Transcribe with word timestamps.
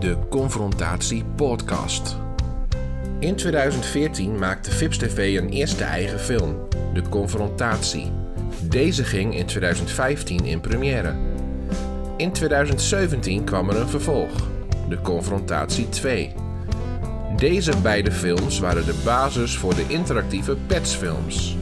de 0.00 0.16
Confrontatie 0.28 1.24
Podcast. 1.36 2.16
In 3.18 3.34
2014 3.34 4.38
maakte 4.38 4.70
Fips 4.70 4.98
TV 4.98 5.38
een 5.38 5.48
eerste 5.48 5.84
eigen 5.84 6.20
film, 6.20 6.56
De 6.94 7.02
Confrontatie. 7.08 8.12
Deze 8.62 9.04
ging 9.04 9.34
in 9.36 9.46
2015 9.46 10.44
in 10.44 10.60
première. 10.60 11.14
In 12.16 12.32
2017 12.32 13.44
kwam 13.44 13.70
er 13.70 13.76
een 13.76 13.88
vervolg, 13.88 14.30
De 14.88 15.00
Confrontatie 15.00 15.88
2. 15.88 16.32
Deze 17.36 17.72
beide 17.82 18.12
films 18.12 18.58
waren 18.58 18.84
de 18.84 19.00
basis 19.04 19.56
voor 19.56 19.74
de 19.74 19.84
interactieve 19.88 20.56
Pets-films. 20.66 21.56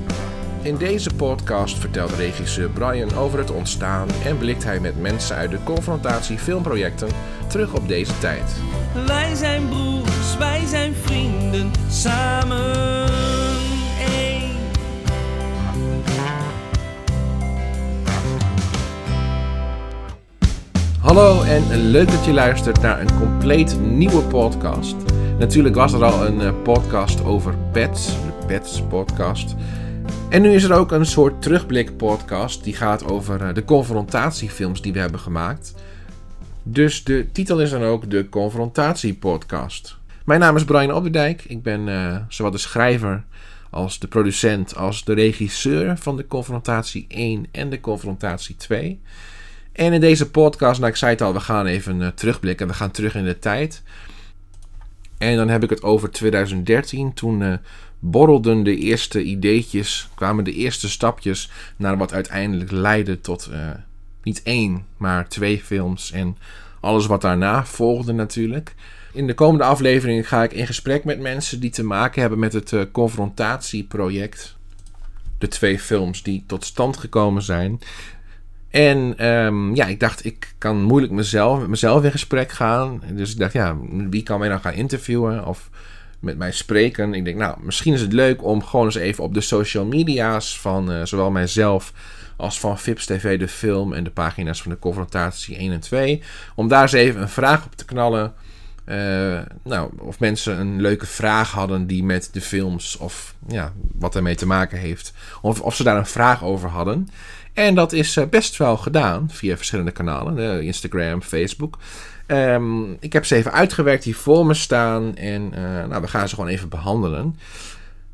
In 0.67 0.77
deze 0.77 1.11
podcast 1.14 1.79
vertelt 1.79 2.11
regisseur 2.11 2.71
Brian 2.71 3.15
over 3.15 3.39
het 3.39 3.51
ontstaan 3.51 4.09
en 4.25 4.39
blikt 4.39 4.65
hij 4.65 4.80
met 4.80 5.01
mensen 5.01 5.37
uit 5.37 5.51
de 5.51 5.59
confrontatie 5.65 6.39
filmprojecten 6.39 7.09
terug 7.46 7.75
op 7.75 7.89
deze 7.89 8.19
tijd. 8.19 8.61
Wij 9.07 9.34
zijn 9.34 9.69
broers, 9.69 10.37
wij 10.39 10.66
zijn 10.66 10.95
vrienden, 10.95 11.70
samen 11.91 13.09
één. 13.98 14.51
Hallo 21.01 21.42
en 21.42 21.77
leuk 21.77 22.11
dat 22.11 22.25
je 22.25 22.33
luistert 22.33 22.80
naar 22.80 23.01
een 23.01 23.19
compleet 23.19 23.80
nieuwe 23.80 24.23
podcast. 24.23 24.97
Natuurlijk 25.39 25.75
was 25.75 25.92
er 25.92 26.05
al 26.05 26.27
een 26.27 26.41
eh, 26.41 26.53
podcast 26.62 27.25
over 27.25 27.55
pets, 27.73 28.06
de 28.06 28.47
Pets 28.47 28.83
podcast. 28.89 29.55
En 30.29 30.43
nu 30.43 30.53
is 30.53 30.62
er 30.62 30.73
ook 30.73 30.93
een 30.93 31.07
soort 31.07 31.43
terugblik 31.43 31.97
podcast 31.97 32.65
die 32.65 32.75
gaat 32.75 33.05
over 33.05 33.43
eh, 33.43 33.55
de 33.55 33.65
confrontatiefilms 33.65 34.83
die 34.83 34.93
we 34.93 34.98
hebben 34.98 35.21
gemaakt. 35.21 35.75
Dus 36.62 37.05
de 37.05 37.27
titel 37.33 37.61
is 37.61 37.71
dan 37.71 37.83
ook 37.83 38.11
de 38.11 38.29
Confrontatie 38.29 39.15
Podcast. 39.15 39.97
Mijn 40.25 40.41
naam 40.41 40.57
is 40.57 40.65
Brian 40.65 40.95
Opperdijk. 40.95 41.45
Ik 41.45 41.62
ben 41.62 41.89
eh, 41.89 42.17
zowel 42.28 42.53
de 42.53 42.59
schrijver 42.59 43.25
als 43.70 43.98
de 43.98 44.09
producent 44.09 44.77
als 44.77 45.05
de 45.05 45.15
regisseur 45.15 45.98
van 45.98 46.17
de 46.17 46.27
Confrontatie 46.27 47.05
1 47.09 47.47
en 47.53 47.70
de 47.70 47.81
Confrontatie 47.81 48.56
2. 48.56 49.00
En 49.72 49.93
in 49.93 50.00
deze 50.00 50.31
podcast, 50.31 50.81
nou 50.81 50.91
ik 50.91 50.98
zei 50.98 51.11
het 51.11 51.22
al, 51.22 51.33
we 51.33 51.41
gaan 51.41 51.67
even 51.67 52.00
uh, 52.00 52.09
terugblikken. 52.09 52.67
We 52.67 52.75
gaan 52.75 52.91
terug 52.91 53.15
in 53.15 53.25
de 53.25 53.39
tijd. 53.39 53.83
En 55.19 55.37
dan 55.37 55.48
heb 55.48 55.62
ik 55.62 55.70
het 55.70 55.83
over 55.83 56.11
2013. 56.11 57.15
Toen 57.15 57.61
borrelden 57.98 58.62
de 58.62 58.77
eerste 58.77 59.22
ideetjes, 59.22 60.08
kwamen 60.14 60.44
de 60.44 60.52
eerste 60.52 60.89
stapjes 60.89 61.50
naar 61.77 61.97
wat 61.97 62.12
uiteindelijk 62.12 62.70
leidde 62.70 63.20
tot 63.20 63.48
uh, 63.53 63.70
niet 64.22 64.42
één, 64.42 64.86
maar 64.97 65.28
twee 65.28 65.58
films 65.58 66.12
en 66.12 66.36
alles 66.80 67.06
wat 67.06 67.20
daarna 67.20 67.64
volgde 67.64 68.12
natuurlijk. 68.12 68.75
In 69.12 69.27
de 69.27 69.34
komende 69.34 69.64
aflevering 69.64 70.28
ga 70.28 70.42
ik 70.42 70.53
in 70.53 70.66
gesprek 70.66 71.05
met 71.05 71.20
mensen 71.20 71.61
die 71.61 71.70
te 71.70 71.84
maken 71.84 72.20
hebben 72.20 72.38
met 72.38 72.53
het 72.53 72.72
uh, 72.72 72.83
confrontatieproject. 72.92 74.56
De 75.38 75.48
twee 75.48 75.78
films 75.78 76.22
die 76.22 76.44
tot 76.47 76.64
stand 76.64 76.97
gekomen 76.97 77.42
zijn. 77.42 77.81
En 78.70 79.27
um, 79.27 79.75
ja, 79.75 79.86
ik 79.86 80.00
dacht, 80.00 80.25
ik 80.25 80.55
kan 80.58 80.83
moeilijk 80.83 81.12
mezelf, 81.12 81.58
met 81.58 81.69
mezelf 81.69 82.05
in 82.05 82.10
gesprek 82.10 82.53
gaan. 82.53 83.03
Dus 83.12 83.33
ik 83.33 83.38
dacht, 83.38 83.53
ja, 83.53 83.77
wie 84.10 84.22
kan 84.22 84.38
mij 84.38 84.48
dan 84.48 84.60
gaan 84.60 84.72
interviewen 84.72 85.47
of 85.47 85.70
met 86.20 86.39
mij 86.39 86.53
spreken? 86.53 87.14
Ik 87.14 87.25
denk, 87.25 87.36
nou, 87.36 87.56
misschien 87.61 87.92
is 87.92 88.00
het 88.00 88.12
leuk 88.12 88.45
om 88.45 88.64
gewoon 88.64 88.84
eens 88.84 88.95
even 88.95 89.25
op 89.25 89.34
de 89.34 89.41
social 89.41 89.84
media's 89.84 90.61
van 90.61 90.92
uh, 90.92 91.05
zowel 91.05 91.31
mijzelf 91.31 91.92
als 92.36 92.61
van 92.61 92.78
Vips 92.78 93.06
TV, 93.06 93.39
de 93.39 93.48
film 93.48 93.92
en 93.92 94.05
de 94.05 94.11
pagina's 94.11 94.62
van 94.62 94.70
de 94.70 94.78
confrontatie 94.78 95.56
1 95.56 95.72
en 95.72 95.81
2. 95.81 96.22
Om 96.55 96.69
daar 96.69 96.83
eens 96.83 96.92
even 96.92 97.20
een 97.20 97.28
vraag 97.28 97.64
op 97.64 97.77
te 97.77 97.84
knallen. 97.84 98.34
Uh, 98.87 99.41
nou, 99.64 99.91
of 99.98 100.20
mensen 100.20 100.61
een 100.61 100.81
leuke 100.81 101.06
vraag 101.06 101.50
hadden 101.50 101.87
die 101.87 102.05
met 102.05 102.28
de 102.33 102.41
films 102.41 102.97
of 102.97 103.34
ja, 103.47 103.72
wat 103.92 104.17
ermee 104.17 104.34
te 104.34 104.47
maken 104.47 104.78
heeft. 104.78 105.12
Of, 105.42 105.61
of 105.61 105.77
ze 105.77 105.83
daar 105.83 105.97
een 105.97 106.06
vraag 106.06 106.44
over 106.44 106.69
hadden. 106.69 107.09
En 107.53 107.75
dat 107.75 107.93
is 107.93 108.19
best 108.31 108.56
wel 108.56 108.77
gedaan 108.77 109.31
via 109.31 109.56
verschillende 109.56 109.91
kanalen, 109.91 110.62
Instagram, 110.62 111.22
Facebook. 111.22 111.78
Um, 112.26 112.97
ik 113.00 113.12
heb 113.12 113.25
ze 113.25 113.34
even 113.34 113.53
uitgewerkt 113.53 114.03
die 114.03 114.16
voor 114.16 114.47
me 114.47 114.54
staan 114.54 115.16
en 115.16 115.53
uh, 115.54 115.84
nou, 115.84 116.00
we 116.00 116.09
gaan 116.09 116.28
ze 116.28 116.34
gewoon 116.34 116.50
even 116.50 116.69
behandelen. 116.69 117.38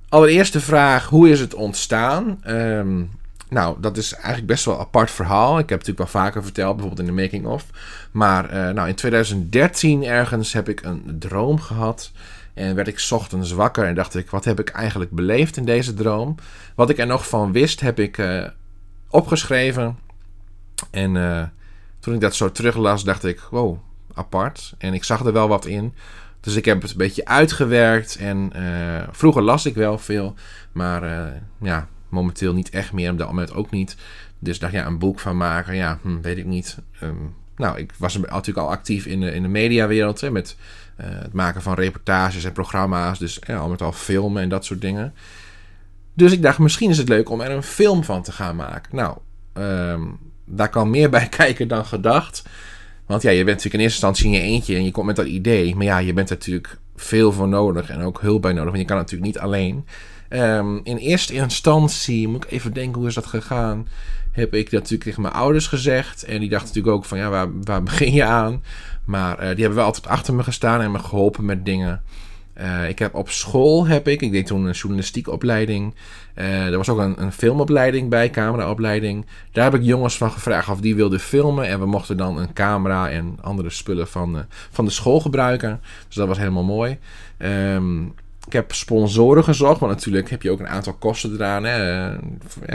Allereerst 0.08 0.52
de 0.52 0.60
vraag, 0.60 1.08
hoe 1.08 1.30
is 1.30 1.40
het 1.40 1.54
ontstaan? 1.54 2.40
Um, 2.46 3.10
nou, 3.48 3.76
dat 3.80 3.96
is 3.96 4.14
eigenlijk 4.14 4.46
best 4.46 4.64
wel 4.64 4.74
een 4.74 4.80
apart 4.80 5.10
verhaal. 5.10 5.58
Ik 5.58 5.68
heb 5.68 5.78
het 5.78 5.88
natuurlijk 5.88 6.12
wel 6.12 6.22
vaker 6.22 6.42
verteld, 6.42 6.76
bijvoorbeeld 6.76 7.08
in 7.08 7.14
de 7.14 7.22
making-of. 7.22 7.66
Maar 8.10 8.54
uh, 8.54 8.70
nou, 8.70 8.88
in 8.88 8.94
2013 8.94 10.04
ergens 10.04 10.52
heb 10.52 10.68
ik 10.68 10.82
een 10.82 11.16
droom 11.18 11.60
gehad. 11.60 12.10
En 12.54 12.74
werd 12.74 12.88
ik 12.88 13.06
ochtends 13.10 13.52
wakker 13.52 13.84
en 13.86 13.94
dacht 13.94 14.14
ik, 14.14 14.30
wat 14.30 14.44
heb 14.44 14.60
ik 14.60 14.68
eigenlijk 14.68 15.10
beleefd 15.10 15.56
in 15.56 15.64
deze 15.64 15.94
droom? 15.94 16.34
Wat 16.74 16.90
ik 16.90 16.98
er 16.98 17.06
nog 17.06 17.28
van 17.28 17.52
wist, 17.52 17.80
heb 17.80 17.98
ik 17.98 18.18
uh, 18.18 18.46
opgeschreven. 19.08 19.98
En 20.90 21.52
toen 22.00 22.14
ik 22.14 22.20
dat 22.20 22.34
zo 22.34 22.52
teruglas, 22.52 23.04
dacht 23.04 23.24
ik, 23.24 23.40
wow, 23.50 23.78
apart. 24.14 24.74
En 24.78 24.94
ik 24.94 25.04
zag 25.04 25.24
er 25.24 25.32
wel 25.32 25.48
wat 25.48 25.66
in. 25.66 25.94
Dus 26.40 26.54
ik 26.54 26.64
heb 26.64 26.82
het 26.82 26.90
een 26.90 26.96
beetje 26.96 27.24
uitgewerkt. 27.24 28.16
En 28.16 28.52
uh, 28.56 29.02
vroeger 29.10 29.42
las 29.42 29.66
ik 29.66 29.74
wel 29.74 29.98
veel. 29.98 30.34
Maar 30.72 31.04
uh, 31.04 31.32
ja, 31.60 31.88
momenteel 32.08 32.54
niet 32.54 32.70
echt 32.70 32.92
meer. 32.92 33.10
Op 33.10 33.18
dat 33.18 33.26
moment 33.26 33.54
ook 33.54 33.70
niet. 33.70 33.96
Dus 34.38 34.58
dacht 34.58 34.72
ja, 34.72 34.86
een 34.86 34.98
boek 34.98 35.20
van 35.20 35.36
maken. 35.36 35.74
Ja, 35.74 35.98
hm, 36.02 36.20
weet 36.20 36.38
ik 36.38 36.44
niet. 36.44 36.78
Um, 37.02 37.34
nou, 37.56 37.78
ik 37.78 37.92
was 37.98 38.18
natuurlijk 38.18 38.66
al 38.66 38.70
actief 38.70 39.06
in 39.06 39.20
de, 39.20 39.32
in 39.34 39.42
de 39.42 39.48
mediawereld. 39.48 40.20
Hè, 40.20 40.30
met 40.30 40.56
uh, 41.00 41.06
het 41.08 41.32
maken 41.32 41.62
van 41.62 41.74
reportages 41.74 42.44
en 42.44 42.52
programma's. 42.52 43.18
Dus 43.18 43.38
ja, 43.46 43.56
al 43.56 43.68
met 43.68 43.82
al 43.82 43.92
filmen 43.92 44.42
en 44.42 44.48
dat 44.48 44.64
soort 44.64 44.80
dingen. 44.80 45.14
Dus 46.14 46.32
ik 46.32 46.42
dacht, 46.42 46.58
misschien 46.58 46.90
is 46.90 46.98
het 46.98 47.08
leuk 47.08 47.30
om 47.30 47.40
er 47.40 47.50
een 47.50 47.62
film 47.62 48.04
van 48.04 48.22
te 48.22 48.32
gaan 48.32 48.56
maken. 48.56 48.96
Nou, 48.96 49.18
um, 49.54 50.18
daar 50.44 50.68
kan 50.68 50.90
meer 50.90 51.10
bij 51.10 51.28
kijken 51.38 51.68
dan 51.68 51.86
gedacht. 51.86 52.42
Want 53.12 53.24
ja, 53.24 53.30
je 53.30 53.44
bent 53.44 53.56
natuurlijk 53.56 53.74
in 53.74 53.80
eerste 53.80 54.06
instantie 54.06 54.26
in 54.26 54.32
je 54.32 54.54
eentje 54.54 54.76
en 54.76 54.84
je 54.84 54.90
komt 54.90 55.06
met 55.06 55.16
dat 55.16 55.26
idee. 55.26 55.74
Maar 55.74 55.84
ja, 55.84 55.98
je 55.98 56.12
bent 56.12 56.30
er 56.30 56.36
natuurlijk 56.36 56.78
veel 56.96 57.32
voor 57.32 57.48
nodig 57.48 57.90
en 57.90 58.00
ook 58.00 58.20
hulp 58.20 58.42
bij 58.42 58.52
nodig. 58.52 58.68
Want 58.68 58.78
je 58.78 58.84
kan 58.84 58.96
natuurlijk 58.96 59.24
niet 59.24 59.38
alleen. 59.38 59.86
Um, 60.28 60.80
in 60.84 60.96
eerste 60.96 61.34
instantie, 61.34 62.28
moet 62.28 62.44
ik 62.44 62.50
even 62.50 62.72
denken 62.72 62.98
hoe 62.98 63.08
is 63.08 63.14
dat 63.14 63.26
gegaan. 63.26 63.88
Heb 64.30 64.54
ik 64.54 64.64
dat 64.64 64.72
natuurlijk 64.72 65.02
tegen 65.02 65.22
mijn 65.22 65.34
ouders 65.34 65.66
gezegd. 65.66 66.24
En 66.24 66.40
die 66.40 66.48
dachten 66.48 66.68
natuurlijk 66.68 66.96
ook 66.96 67.04
van 67.04 67.18
ja, 67.18 67.28
waar, 67.28 67.60
waar 67.60 67.82
begin 67.92 68.12
je 68.12 68.24
aan? 68.24 68.62
Maar 69.04 69.32
uh, 69.32 69.38
die 69.38 69.58
hebben 69.58 69.74
wel 69.74 69.84
altijd 69.84 70.06
achter 70.06 70.34
me 70.34 70.42
gestaan 70.42 70.80
en 70.80 70.90
me 70.90 70.98
geholpen 70.98 71.44
met 71.44 71.64
dingen. 71.64 72.02
Uh, 72.60 72.88
ik 72.88 72.98
heb 72.98 73.14
op 73.14 73.30
school 73.30 73.86
heb 73.86 74.08
ik, 74.08 74.20
ik 74.20 74.32
deed 74.32 74.46
toen 74.46 74.64
een 74.64 74.72
journalistiekopleiding. 74.72 75.94
Uh, 76.34 76.66
er 76.66 76.76
was 76.76 76.88
ook 76.88 76.98
een, 76.98 77.22
een 77.22 77.32
filmopleiding 77.32 78.08
bij, 78.08 78.30
cameraopleiding. 78.30 79.26
Daar 79.52 79.64
heb 79.64 79.74
ik 79.74 79.82
jongens 79.82 80.16
van 80.16 80.30
gevraagd 80.30 80.68
of 80.68 80.80
die 80.80 80.94
wilden 80.94 81.20
filmen. 81.20 81.66
En 81.66 81.78
we 81.78 81.86
mochten 81.86 82.16
dan 82.16 82.38
een 82.38 82.52
camera 82.52 83.10
en 83.10 83.38
andere 83.40 83.70
spullen 83.70 84.08
van, 84.08 84.36
uh, 84.36 84.42
van 84.70 84.84
de 84.84 84.90
school 84.90 85.20
gebruiken. 85.20 85.80
Dus 86.06 86.16
dat 86.16 86.28
was 86.28 86.38
helemaal 86.38 86.64
mooi. 86.64 86.98
Um, 87.38 88.14
ik 88.46 88.52
heb 88.52 88.72
sponsoren 88.72 89.44
gezocht, 89.44 89.80
want 89.80 89.92
natuurlijk 89.92 90.30
heb 90.30 90.42
je 90.42 90.50
ook 90.50 90.60
een 90.60 90.69
aantal 90.69 90.92
kosten 90.92 91.32
eraan. 91.32 91.62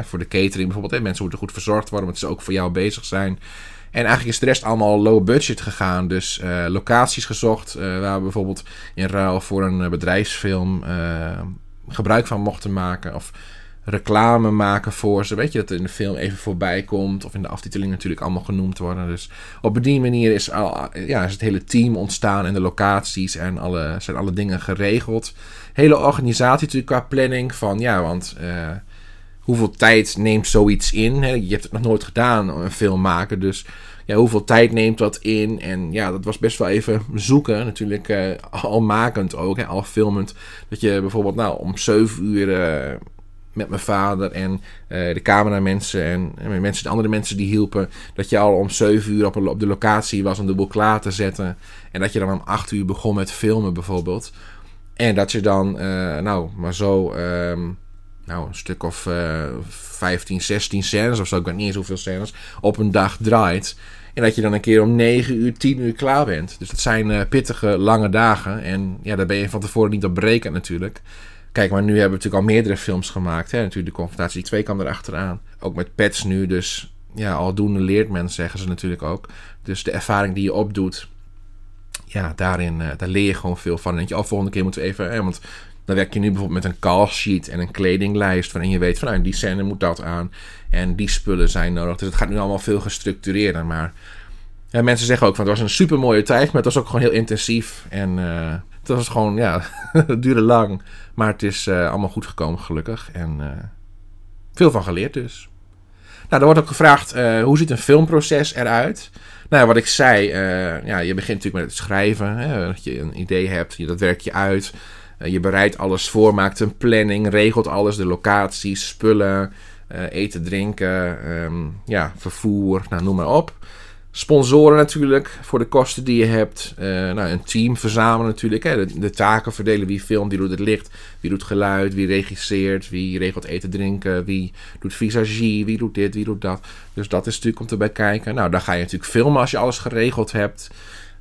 Voor 0.06 0.20
de 0.20 0.28
catering 0.28 0.64
bijvoorbeeld. 0.64 0.92
Hè. 0.92 1.02
Mensen 1.02 1.22
moeten 1.22 1.40
goed 1.40 1.52
verzorgd 1.52 1.90
worden, 1.90 2.08
want 2.08 2.20
ze 2.20 2.28
ook 2.28 2.42
voor 2.42 2.54
jou 2.54 2.72
bezig 2.72 3.06
zijn. 3.06 3.40
En 3.92 4.04
eigenlijk 4.04 4.28
is 4.28 4.40
de 4.40 4.46
rest 4.46 4.64
allemaal 4.64 5.02
low 5.02 5.24
budget 5.24 5.62
gegaan. 5.62 6.08
Dus 6.08 6.42
uh, 6.44 6.66
locaties 6.68 7.26
gezocht 7.26 7.76
uh, 7.78 8.00
waar 8.00 8.16
we 8.16 8.22
bijvoorbeeld 8.22 8.64
in 8.94 9.06
ruil 9.06 9.42
voor 9.42 9.64
een 9.64 9.90
bedrijfsfilm 9.90 10.84
uh, 10.84 11.42
gebruik 11.88 12.28
van 12.28 12.42
mochten 12.42 12.74
maken. 12.74 13.16
Of 13.16 13.32
reclame 13.84 14.52
maken 14.52 14.92
voor 14.92 15.26
ze. 15.26 15.36
Weet 15.36 15.52
je, 15.52 15.60
dat 15.60 15.72
in 15.72 15.84
de 15.84 15.90
film 15.90 16.16
even 16.16 16.38
voorbij 16.38 16.84
komt. 16.84 17.26
Of 17.26 17.34
in 17.34 17.42
de 17.42 17.48
aftiteling 17.48 17.92
natuurlijk 17.92 18.22
allemaal 18.22 18.44
genoemd 18.44 18.78
worden. 18.78 19.08
Dus 19.08 19.30
op 19.62 19.84
die 19.84 20.00
manier 20.00 20.34
is, 20.34 20.52
al, 20.52 20.90
ja, 20.94 21.24
is 21.24 21.32
het 21.32 21.42
hele 21.42 21.64
team 21.64 21.96
ontstaan 21.96 22.46
en 22.46 22.54
de 22.54 22.62
locaties 22.62 23.36
en 23.36 23.58
alle, 23.58 23.96
zijn 24.00 24.18
alle 24.18 24.34
dingen 24.34 24.62
geregeld. 24.62 25.34
Hele 25.74 25.98
organisatie 25.98 26.66
natuurlijk 26.66 26.92
qua 26.92 27.02
planning 27.02 27.56
van 27.56 27.80
ja, 27.80 28.02
want 28.02 28.36
hoeveel 29.48 29.70
tijd 29.70 30.18
neemt 30.18 30.48
zoiets 30.48 30.94
in? 30.94 31.24
Hè? 31.24 31.32
Je 31.32 31.50
hebt 31.50 31.64
het 31.64 31.72
nog 31.72 31.82
nooit 31.82 32.04
gedaan, 32.04 32.50
een 32.50 32.72
film 32.72 33.02
maken. 33.02 33.40
Dus 33.40 33.66
ja, 34.06 34.16
hoeveel 34.16 34.44
tijd 34.44 34.72
neemt 34.72 34.98
dat 34.98 35.18
in? 35.18 35.62
En 35.62 35.92
ja, 35.92 36.12
dat 36.12 36.26
was 36.26 36.38
best 36.38 36.58
wel 36.58 36.68
even 36.68 37.02
zoeken. 37.14 37.66
Natuurlijk 37.66 38.08
uh, 38.08 38.32
al 38.52 38.82
makend 38.82 39.36
ook, 39.36 39.58
hè? 39.58 39.66
al 39.66 39.84
filmend. 39.84 40.34
Dat 40.68 40.82
je 40.82 41.02
bijvoorbeeld 41.02 41.36
nou, 41.36 41.60
om 41.60 41.78
7 41.78 42.26
uur 42.26 42.48
uh, 42.48 42.96
met 43.54 43.70
mijn 43.70 43.82
vader 43.82 44.32
en 44.32 44.52
uh, 44.52 44.60
de 45.14 45.22
cameramensen 45.22 46.04
en, 46.04 46.32
en 46.38 46.62
mensen, 46.62 46.84
de 46.84 46.90
andere 46.90 47.10
mensen 47.10 47.38
die 47.38 47.48
hielpen. 47.48 47.90
Dat 48.14 48.30
je 48.30 48.38
al 48.38 48.54
om 48.54 48.70
7 48.70 49.14
uur 49.14 49.26
op, 49.26 49.36
op 49.36 49.60
de 49.60 49.68
locatie 49.68 50.24
was 50.24 50.40
om 50.40 50.48
de 50.48 50.56
boel 50.56 50.68
klaar 50.68 51.02
te 51.02 51.12
zetten. 51.12 51.58
En 51.92 52.02
dat 52.02 52.14
je 52.14 52.20
dan 52.20 52.32
om 52.32 52.42
8 52.46 52.72
uur 52.72 52.86
begon 52.86 53.16
met 53.16 53.32
filmen 53.32 53.74
bijvoorbeeld. 53.74 54.32
En 54.94 55.16
dat 55.16 55.32
je 55.32 55.42
dan, 55.42 55.72
nou, 56.24 56.50
maar 56.56 56.74
zo... 56.74 57.14
Um, 57.14 57.78
nou, 58.28 58.48
een 58.48 58.56
stuk 58.56 58.84
of 58.84 59.06
uh, 59.06 59.44
15, 59.70 60.42
16 60.42 60.84
scènes 60.84 61.20
of 61.20 61.28
zo, 61.28 61.38
ik 61.38 61.46
weet 61.46 61.56
niet 61.56 61.66
eens 61.66 61.76
hoeveel 61.76 61.98
scènes, 61.98 62.34
op 62.62 62.78
een 62.78 62.92
dag 62.92 63.18
draait. 63.20 63.78
En 64.14 64.24
dat 64.24 64.36
je 64.36 64.42
dan 64.42 64.54
een 64.54 64.60
keer 64.60 64.82
om 64.82 64.96
9 64.96 65.36
uur, 65.36 65.58
10 65.58 65.80
uur 65.80 65.94
klaar 65.94 66.26
bent. 66.26 66.56
Dus 66.60 66.70
dat 66.70 66.80
zijn 66.80 67.10
uh, 67.10 67.22
pittige, 67.30 67.78
lange 67.78 68.10
dagen. 68.10 68.64
En 68.64 68.98
ja, 69.02 69.16
daar 69.16 69.26
ben 69.26 69.38
je 69.38 69.50
van 69.50 69.60
tevoren 69.60 69.90
niet 69.90 70.06
op 70.06 70.16
berekend 70.16 70.54
natuurlijk. 70.54 71.02
Kijk, 71.52 71.72
maar 71.72 71.84
nu 71.84 71.92
hebben 71.92 72.10
we 72.10 72.16
natuurlijk 72.16 72.44
al 72.44 72.54
meerdere 72.54 72.78
films 72.78 73.10
gemaakt. 73.10 73.52
Hè? 73.52 73.62
Natuurlijk 73.62 73.96
de 73.96 74.02
Confrontatie 74.02 74.44
2 74.44 74.64
kwam 74.64 74.82
erachteraan. 74.82 75.42
Ook 75.60 75.76
met 75.76 75.96
pets 75.96 76.24
nu, 76.24 76.48
dus 76.48 76.94
ja, 77.16 77.34
aldoende 77.34 77.80
leert 77.80 78.10
men, 78.10 78.30
zeggen 78.30 78.60
ze 78.60 78.68
natuurlijk 78.68 79.02
ook. 79.02 79.30
Dus 79.64 79.84
de 79.84 79.92
ervaring 79.92 80.36
die 80.36 80.44
je 80.44 80.54
opdoet, 80.54 81.08
ja, 82.06 82.34
daarin 82.36 82.80
uh, 82.80 82.88
daar 82.98 83.10
leer 83.10 83.26
je 83.26 83.34
gewoon 83.34 83.58
veel 83.58 83.78
van. 83.78 83.94
En 83.94 84.00
dat 84.00 84.10
je 84.10 84.16
al 84.16 84.22
oh, 84.22 84.28
volgende 84.28 84.52
keer 84.52 84.64
moeten 84.64 84.82
even... 84.82 85.12
Hè, 85.12 85.24
want 85.24 85.42
dan 85.88 85.96
werk 85.96 86.14
je 86.14 86.20
nu 86.20 86.32
bijvoorbeeld 86.32 86.64
met 86.64 86.72
een 86.74 86.80
call 86.80 87.08
sheet 87.08 87.48
en 87.48 87.60
een 87.60 87.72
kledinglijst... 87.72 88.52
waarin 88.52 88.72
je 88.72 88.80
weet 88.80 89.00
van, 89.00 89.08
nou, 89.08 89.22
die 89.22 89.36
scène 89.36 89.64
moet 89.64 89.80
dat 89.80 90.02
aan... 90.02 90.32
en 90.70 90.96
die 90.96 91.10
spullen 91.10 91.50
zijn 91.50 91.74
nodig. 91.74 91.98
Dus 91.98 92.08
het 92.08 92.18
gaat 92.18 92.30
nu 92.30 92.38
allemaal 92.38 92.60
veel 92.60 92.80
gestructureerder, 92.80 93.66
maar... 93.66 93.94
Mensen 94.72 95.08
zeggen 95.08 95.28
ook 95.28 95.36
van, 95.36 95.46
het 95.46 95.54
was 95.54 95.64
een 95.64 95.76
super 95.76 96.00
mooie 96.00 96.22
tijd... 96.22 96.46
maar 96.46 96.64
het 96.64 96.74
was 96.74 96.78
ook 96.78 96.86
gewoon 96.86 97.02
heel 97.02 97.12
intensief. 97.12 97.86
En 97.90 98.18
uh, 98.18 98.54
het 98.80 98.88
was 98.88 99.08
gewoon, 99.08 99.36
ja, 99.36 99.62
het 100.08 100.22
duurde 100.22 100.42
lang... 100.42 100.82
Maar 101.14 101.28
het 101.28 101.44
is 101.44 101.68
uh, 101.68 101.90
allemaal 101.90 102.10
goed 102.10 102.26
gekomen, 102.26 102.60
gelukkig. 102.60 103.10
En 103.14 103.38
uh, 103.40 103.48
veel 104.54 104.72
van 104.72 104.84
geleerd 104.84 105.14
dus. 105.14 105.50
Nou, 106.30 106.42
er 106.42 106.46
wordt 106.46 106.60
ook 106.60 106.68
gevraagd, 106.68 107.14
hoe 107.44 107.58
ziet 107.58 107.70
een 107.70 107.78
filmproces 107.78 108.54
eruit? 108.54 109.10
Nou, 109.50 109.68
wat 109.68 109.78
ik 109.78 109.88
zei, 109.88 110.28
ja, 110.86 110.98
je 110.98 111.14
begint 111.14 111.44
natuurlijk 111.44 111.66
met 111.66 111.76
het 111.76 111.86
schrijven. 111.86 112.38
Hè, 112.38 112.66
dat 112.66 112.84
je 112.84 113.00
een 113.00 113.20
idee 113.20 113.48
hebt, 113.48 113.88
dat 113.88 114.00
werk 114.00 114.22
je 114.22 114.34
uit. 114.34 114.74
Je 115.24 115.40
bereidt 115.40 115.78
alles 115.78 116.10
voor, 116.10 116.34
maakt 116.34 116.60
een 116.60 116.78
planning, 116.78 117.30
regelt 117.30 117.68
alles. 117.68 117.96
De 117.96 118.06
locaties, 118.06 118.88
spullen, 118.88 119.52
eten, 120.10 120.44
drinken, 120.44 121.32
um, 121.32 121.82
ja, 121.86 122.14
vervoer, 122.18 122.82
nou, 122.90 123.04
noem 123.04 123.16
maar 123.16 123.34
op. 123.34 123.54
Sponsoren 124.18 124.78
natuurlijk, 124.78 125.40
voor 125.42 125.60
de 125.60 125.66
kosten 125.66 126.04
die 126.04 126.18
je 126.18 126.26
hebt. 126.26 126.74
Uh, 126.80 126.86
nou, 126.86 127.20
een 127.20 127.44
team 127.44 127.78
verzamelen 127.78 128.28
natuurlijk. 128.28 128.64
Hè. 128.64 128.86
De, 128.86 129.00
de, 129.00 129.10
taken 129.10 129.54
verdelen. 129.54 129.88
Wie 129.88 130.02
filmt, 130.02 130.32
wie 130.32 130.40
doet 130.40 130.50
het 130.50 130.60
licht, 130.60 130.90
wie 131.20 131.30
doet 131.30 131.44
geluid, 131.44 131.94
wie 131.94 132.08
regisseert, 132.08 132.90
wie 132.90 133.18
regelt 133.18 133.46
eten, 133.46 133.70
drinken, 133.70 134.26
wie 134.26 134.54
doet 134.80 134.94
visagie, 134.94 135.66
wie 135.66 135.78
doet 135.78 135.94
dit, 135.96 136.16
wie 136.16 136.24
doet 136.24 136.42
dat. 136.42 136.66
Dus 136.94 137.08
dat 137.08 137.28
is 137.28 137.34
natuurlijk 137.34 137.62
om 137.62 137.68
te 137.68 137.78
bekijken. 137.78 138.36
Nou, 138.36 138.50
dan 138.50 138.62
ga 138.62 138.74
je 138.74 138.82
natuurlijk 138.82 139.12
filmen 139.12 139.42
als 139.42 139.52
je 139.52 139.58
alles 139.58 139.78
geregeld 139.78 140.32
hebt. 140.32 140.70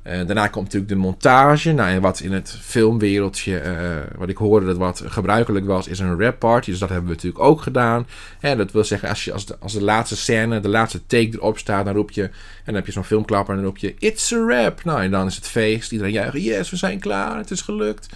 Uh, 0.07 0.13
daarna 0.25 0.47
komt 0.47 0.63
natuurlijk 0.63 0.91
de 0.91 0.97
montage. 0.97 1.71
Nou, 1.71 1.89
en 1.89 2.01
wat 2.01 2.19
in 2.19 2.31
het 2.31 2.57
filmwereldje, 2.61 3.61
uh, 3.63 4.17
wat 4.17 4.29
ik 4.29 4.37
hoorde 4.37 4.65
dat 4.65 4.77
wat 4.77 5.03
gebruikelijk 5.05 5.65
was, 5.65 5.87
is 5.87 5.99
een 5.99 6.21
rap 6.21 6.39
party. 6.39 6.69
Dus 6.69 6.79
dat 6.79 6.89
hebben 6.89 7.07
we 7.07 7.13
natuurlijk 7.15 7.43
ook 7.43 7.61
gedaan. 7.61 8.07
En 8.39 8.57
dat 8.57 8.71
wil 8.71 8.83
zeggen, 8.83 9.09
als, 9.09 9.25
je, 9.25 9.33
als, 9.33 9.45
de, 9.45 9.57
als 9.59 9.73
de 9.73 9.83
laatste 9.83 10.15
scène, 10.15 10.59
de 10.59 10.69
laatste 10.69 11.05
take 11.05 11.29
erop 11.31 11.57
staat, 11.57 11.85
dan 11.85 11.95
roep 11.95 12.11
je, 12.11 12.23
en 12.23 12.31
dan 12.65 12.75
heb 12.75 12.85
je 12.85 12.91
zo'n 12.91 13.03
filmklapper 13.03 13.53
en 13.53 13.59
dan 13.59 13.69
roep 13.69 13.77
je, 13.77 13.95
it's 13.99 14.33
a 14.33 14.45
rap. 14.47 14.83
Nou, 14.83 15.01
en 15.01 15.11
dan 15.11 15.27
is 15.27 15.35
het 15.35 15.47
feest. 15.47 15.91
Iedereen 15.91 16.13
juicht, 16.13 16.37
yes, 16.37 16.69
we 16.69 16.75
zijn 16.75 16.99
klaar, 16.99 17.37
het 17.37 17.51
is 17.51 17.61
gelukt. 17.61 18.07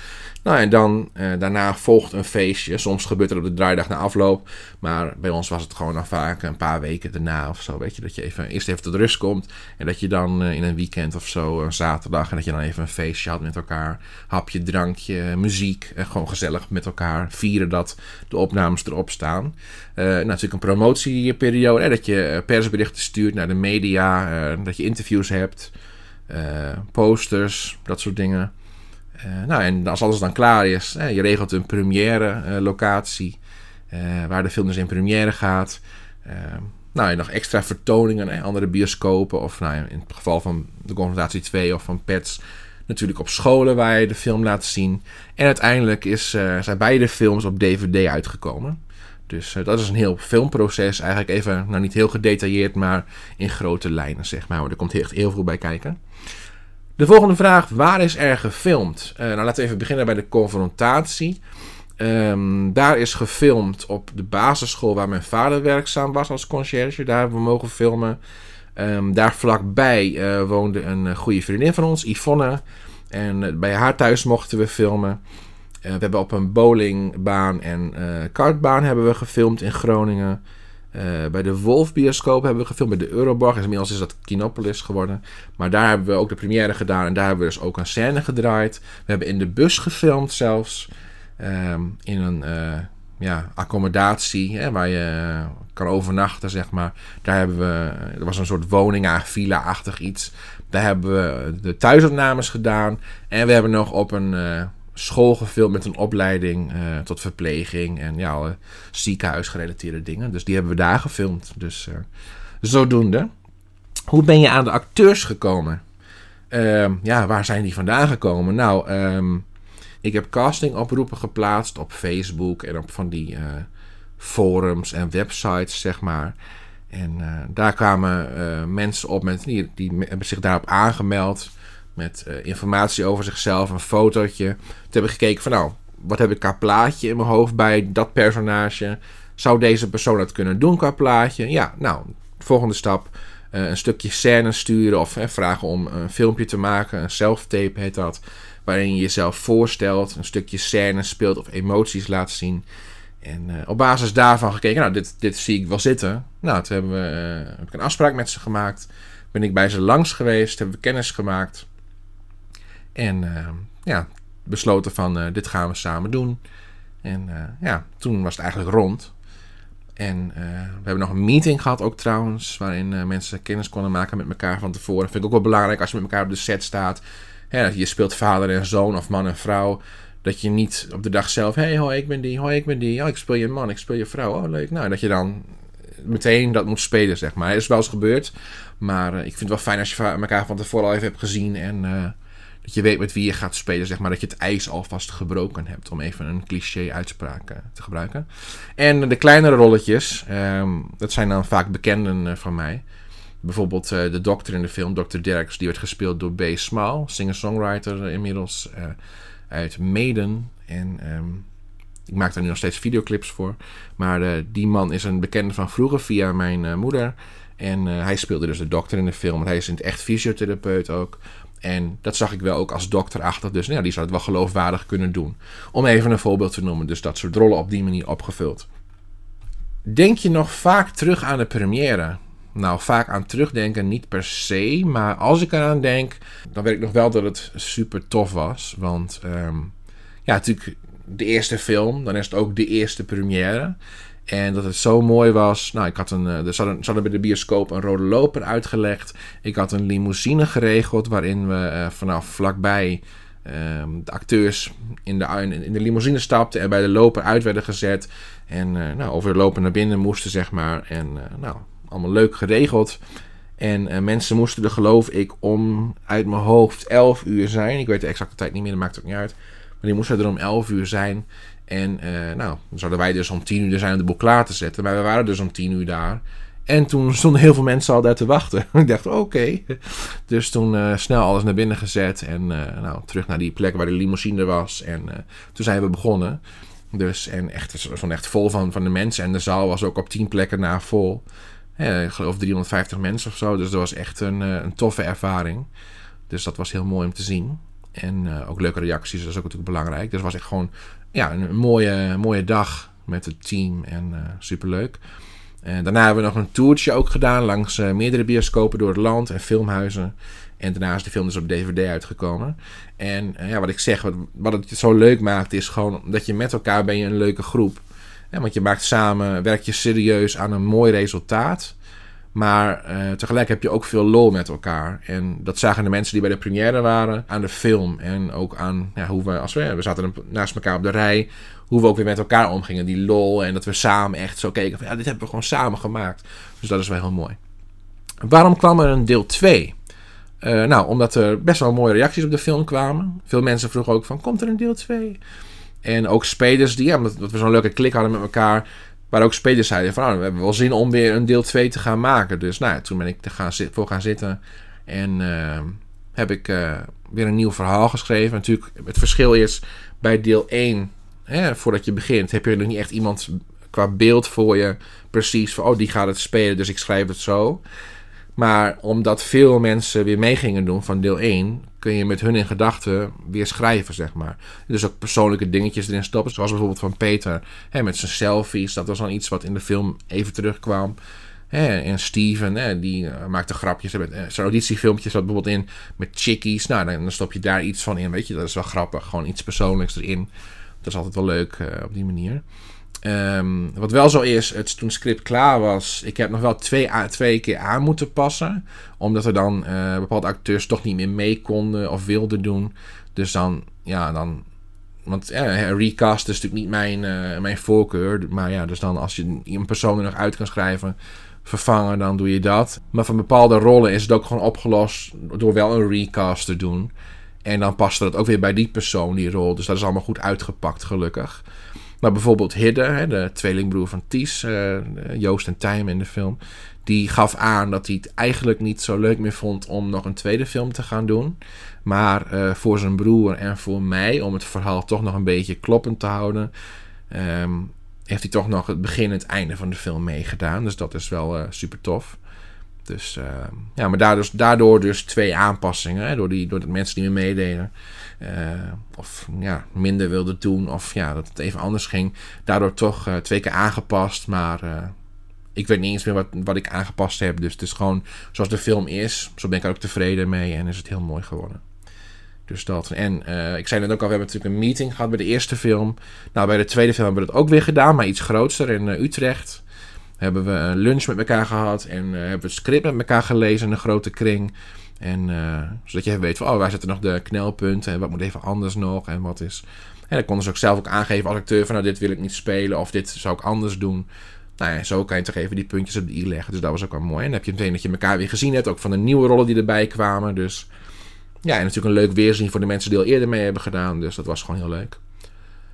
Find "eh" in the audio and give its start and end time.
30.96-31.16, 123.36-123.42, 197.50-197.58, 202.28-202.36, 246.28-246.46, 340.64-340.70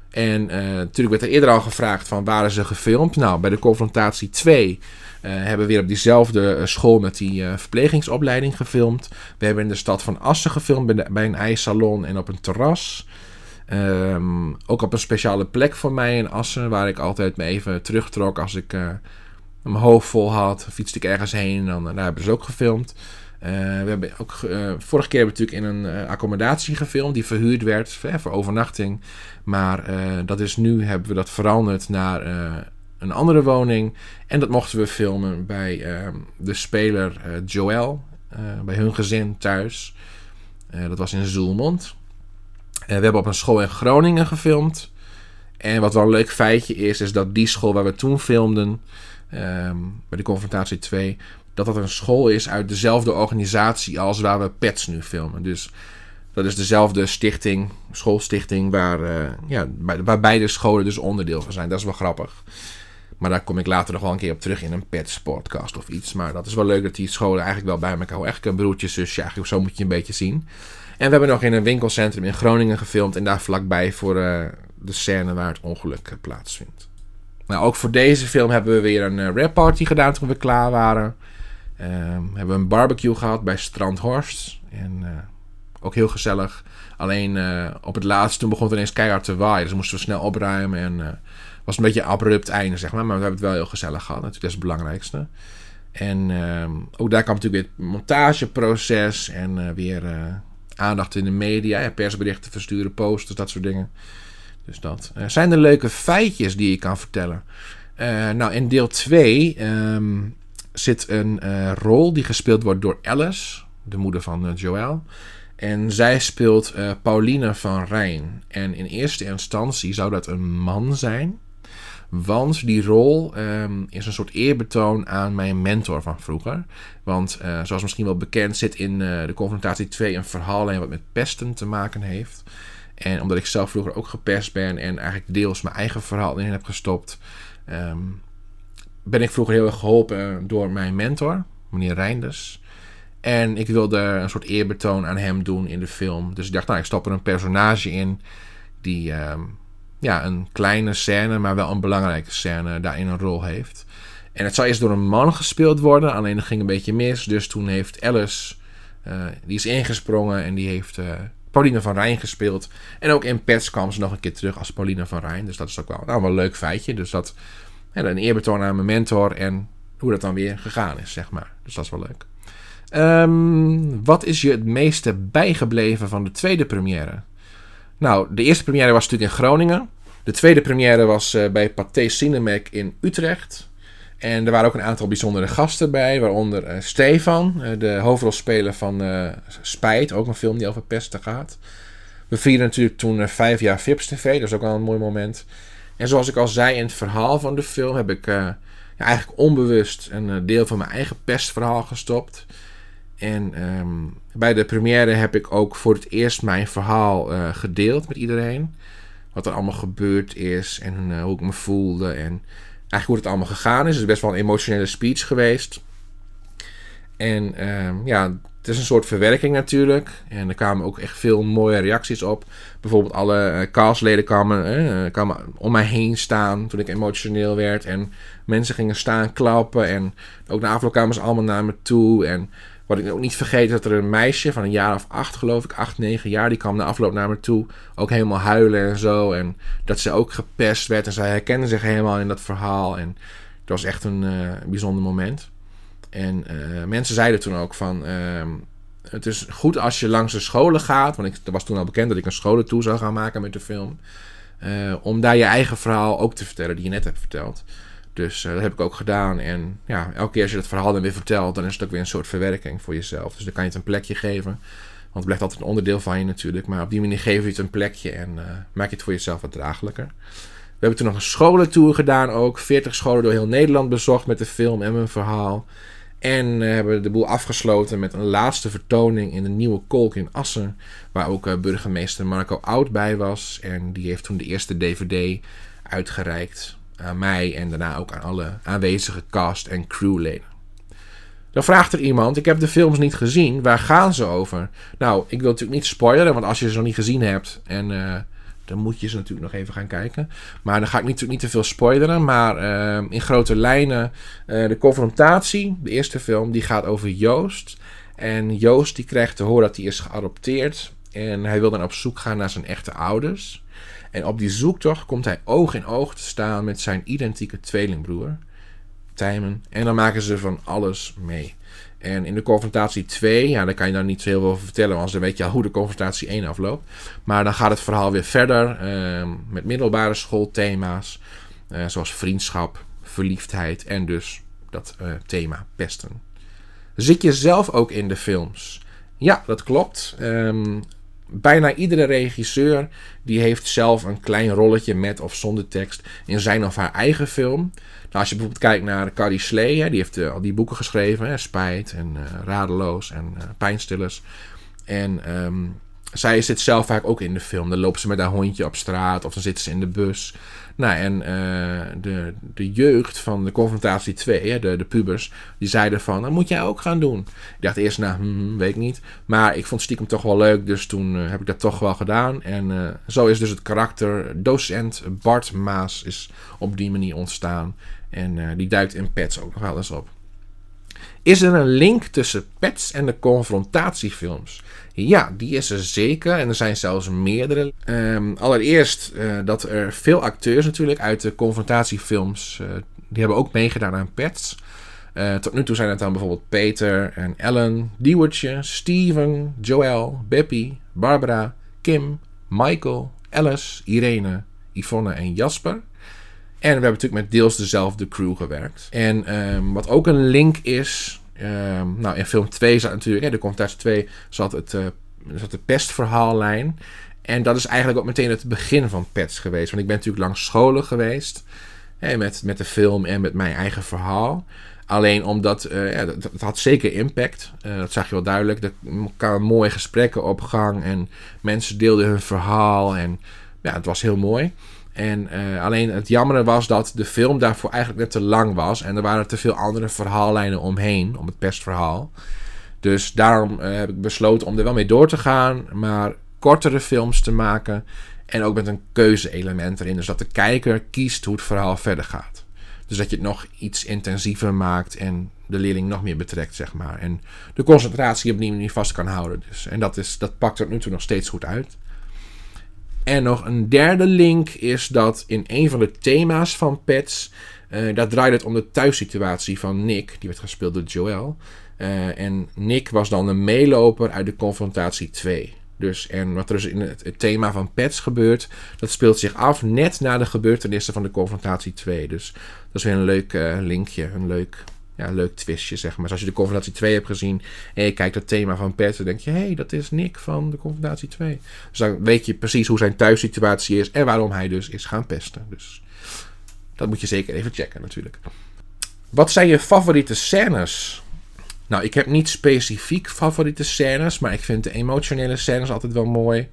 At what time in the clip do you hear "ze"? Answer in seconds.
2.53-2.65, 22.23-22.31, 163.91-163.99, 231.13-231.21, 239.99-240.11, 294.13-294.23, 296.69-296.75, 299.07-299.15, 320.21-320.37, 357.99-358.07, 359.59-359.69